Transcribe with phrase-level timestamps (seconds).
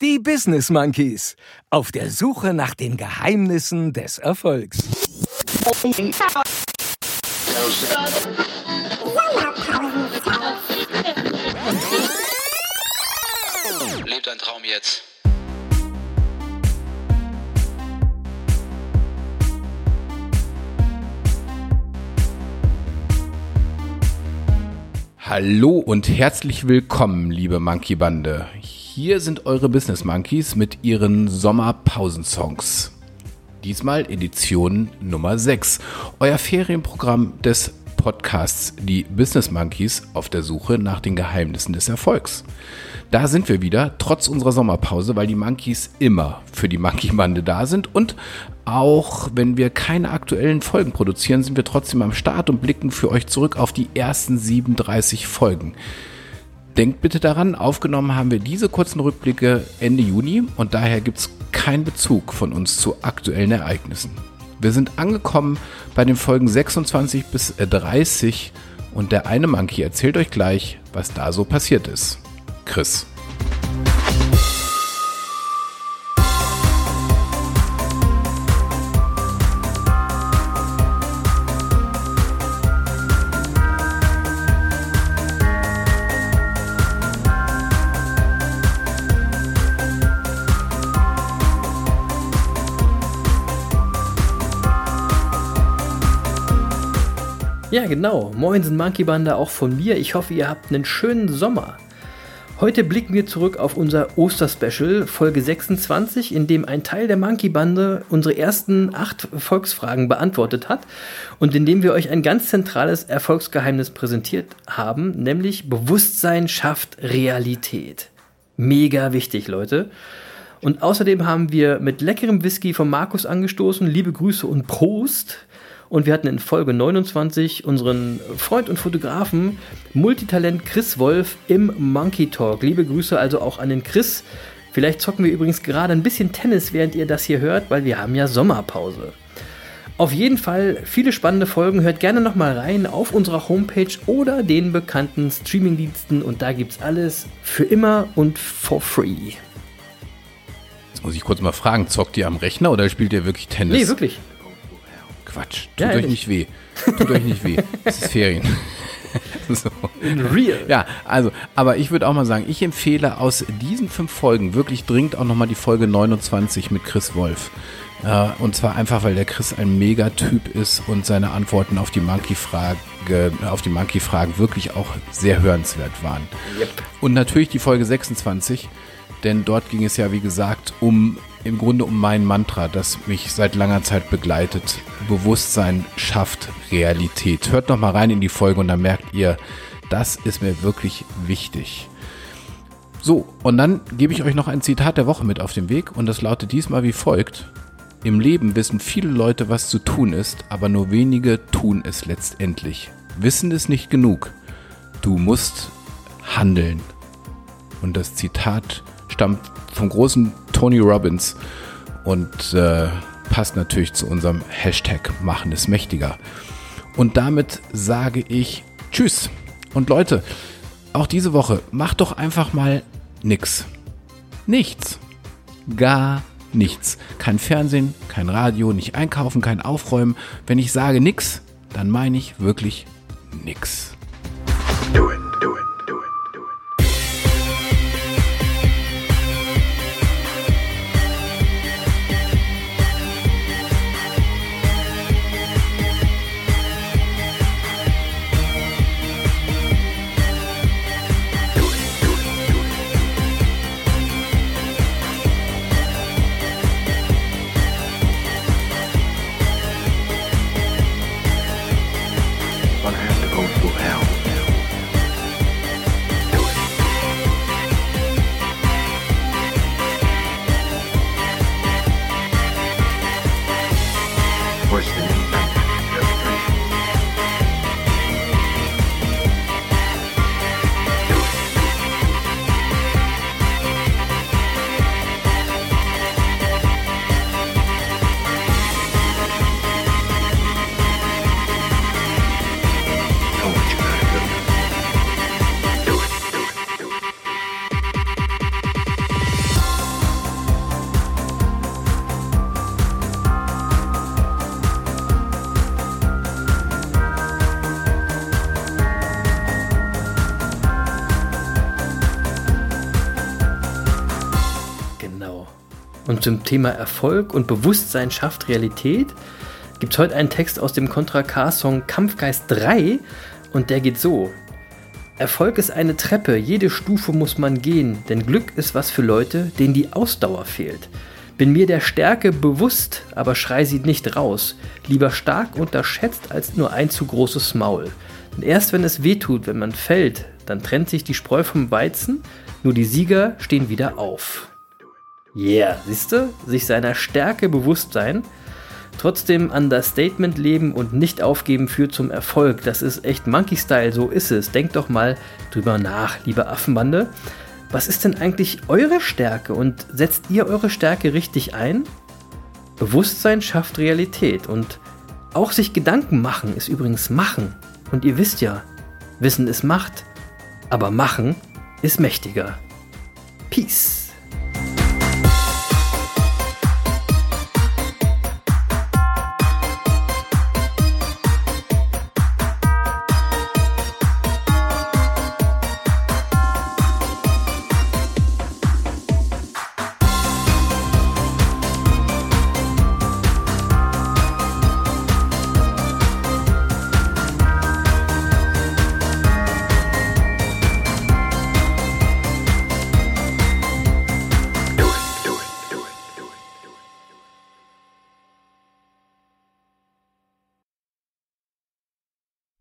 [0.00, 1.34] Die Business Monkeys.
[1.70, 4.78] Auf der Suche nach den Geheimnissen des Erfolgs.
[14.06, 15.07] Lebt ein Traum jetzt.
[25.28, 28.46] Hallo und herzlich willkommen, liebe Monkey Bande.
[28.62, 32.92] Hier sind eure Business Monkeys mit ihren Sommerpausensongs.
[33.62, 35.80] Diesmal Edition Nummer 6.
[36.18, 42.44] Euer Ferienprogramm des Podcasts Die Business Monkeys auf der Suche nach den Geheimnissen des Erfolgs.
[43.10, 47.66] Da sind wir wieder, trotz unserer Sommerpause, weil die Monkeys immer für die Monkey-Bande da
[47.66, 48.16] sind und
[48.64, 53.10] auch wenn wir keine aktuellen Folgen produzieren, sind wir trotzdem am Start und blicken für
[53.10, 55.74] euch zurück auf die ersten 37 Folgen.
[56.76, 61.30] Denkt bitte daran, aufgenommen haben wir diese kurzen Rückblicke Ende Juni und daher gibt es
[61.50, 64.10] keinen Bezug von uns zu aktuellen Ereignissen.
[64.60, 65.56] Wir sind angekommen
[65.94, 68.52] bei den Folgen 26 bis 30
[68.92, 72.18] und der eine Monkey erzählt euch gleich, was da so passiert ist.
[72.64, 73.06] Chris.
[97.70, 98.32] Ja, genau.
[98.34, 99.98] Moinsen Monkey Bande auch von mir.
[99.98, 101.76] Ich hoffe, ihr habt einen schönen Sommer.
[102.62, 107.50] Heute blicken wir zurück auf unser Osterspecial, Folge 26, in dem ein Teil der Monkey
[107.50, 110.80] Bande unsere ersten acht Volksfragen beantwortet hat
[111.40, 118.08] und in dem wir euch ein ganz zentrales Erfolgsgeheimnis präsentiert haben, nämlich Bewusstsein schafft Realität.
[118.56, 119.90] Mega wichtig, Leute.
[120.62, 123.86] Und außerdem haben wir mit leckerem Whisky von Markus angestoßen.
[123.86, 125.46] Liebe Grüße und Prost.
[125.88, 129.58] Und wir hatten in Folge 29 unseren Freund und Fotografen,
[129.94, 132.62] Multitalent Chris Wolf im Monkey Talk.
[132.62, 134.22] Liebe Grüße also auch an den Chris.
[134.72, 137.98] Vielleicht zocken wir übrigens gerade ein bisschen Tennis, während ihr das hier hört, weil wir
[137.98, 139.12] haben ja Sommerpause.
[139.96, 141.82] Auf jeden Fall viele spannende Folgen.
[141.82, 147.26] Hört gerne nochmal rein auf unserer Homepage oder den bekannten Streamingdiensten und da gibt's alles
[147.42, 149.32] für immer und for free.
[150.92, 153.76] Jetzt muss ich kurz mal fragen, zockt ihr am Rechner oder spielt ihr wirklich Tennis?
[153.76, 154.18] Nee, wirklich.
[155.38, 155.68] Quatsch.
[155.76, 156.46] Tut Ja, euch nicht weh.
[156.84, 157.56] Tut euch nicht weh.
[157.84, 158.42] Es ist Ferien.
[159.48, 159.70] so.
[160.00, 160.58] In real.
[160.68, 164.84] Ja, also, aber ich würde auch mal sagen, ich empfehle aus diesen fünf Folgen wirklich
[164.84, 167.50] dringend auch nochmal die Folge 29 mit Chris Wolf.
[168.04, 172.00] Äh, und zwar einfach, weil der Chris ein Megatyp ist und seine Antworten auf die
[172.00, 172.78] Monkey-Frage,
[173.48, 176.26] auf die Monkey-Fragen wirklich auch sehr hörenswert waren.
[177.00, 178.68] Und natürlich die Folge 26,
[179.24, 183.32] denn dort ging es ja, wie gesagt, um im Grunde um mein Mantra, das mich
[183.32, 184.80] seit langer Zeit begleitet.
[185.08, 187.50] Bewusstsein schafft Realität.
[187.52, 189.36] Hört noch mal rein in die Folge und dann merkt ihr,
[189.88, 191.88] das ist mir wirklich wichtig.
[193.00, 195.96] So, und dann gebe ich euch noch ein Zitat der Woche mit auf den Weg
[195.96, 197.50] und das lautet diesmal wie folgt.
[198.04, 202.90] Im Leben wissen viele Leute, was zu tun ist, aber nur wenige tun es letztendlich.
[203.18, 204.32] Wissen ist nicht genug.
[205.00, 205.70] Du musst
[206.36, 206.80] handeln.
[207.82, 208.82] Und das Zitat
[209.18, 211.34] stammt vom großen Tony Robbins
[212.04, 212.86] und äh,
[213.30, 216.18] passt natürlich zu unserem Hashtag Machen es mächtiger.
[216.96, 218.62] Und damit sage ich
[218.92, 219.28] Tschüss.
[219.74, 220.22] Und Leute,
[220.92, 222.84] auch diese Woche macht doch einfach mal
[223.24, 223.64] nix.
[224.46, 225.00] Nichts.
[225.74, 226.96] Gar nichts.
[227.18, 230.16] Kein Fernsehen, kein Radio, nicht einkaufen, kein Aufräumen.
[230.46, 231.42] Wenn ich sage nix,
[231.72, 232.86] dann meine ich wirklich
[233.44, 233.94] nix.
[234.94, 235.18] Do it,
[316.08, 319.08] Und zum Thema Erfolg und Bewusstsein schafft Realität
[319.78, 322.98] gibt es heute einen Text aus dem Contra K-Song Kampfgeist 3
[323.52, 324.32] und der geht so.
[325.18, 329.52] Erfolg ist eine Treppe, jede Stufe muss man gehen, denn Glück ist was für Leute,
[329.58, 330.88] denen die Ausdauer fehlt.
[331.36, 334.56] Bin mir der Stärke bewusst, aber schrei sie nicht raus.
[334.86, 337.90] Lieber stark unterschätzt als nur ein zu großes Maul.
[338.34, 341.70] Denn erst wenn es weh tut, wenn man fällt, dann trennt sich die Spreu vom
[341.70, 342.22] Weizen,
[342.62, 344.48] nur die Sieger stehen wieder auf.
[345.34, 346.32] Yeah, siehst du?
[346.46, 348.22] Sich seiner Stärke bewusst sein,
[348.98, 352.62] trotzdem Understatement leben und nicht aufgeben führt zum Erfolg.
[352.62, 354.50] Das ist echt Monkey-Style, so ist es.
[354.50, 355.16] Denkt doch mal
[355.52, 357.08] drüber nach, liebe Affenbande.
[357.70, 361.84] Was ist denn eigentlich eure Stärke und setzt ihr eure Stärke richtig ein?
[362.78, 364.78] Bewusstsein schafft Realität und
[365.34, 367.54] auch sich Gedanken machen ist übrigens machen.
[367.92, 368.62] Und ihr wisst ja,
[369.20, 370.04] Wissen ist Macht,
[370.70, 371.34] aber machen
[371.82, 372.58] ist mächtiger.
[373.50, 373.97] Peace.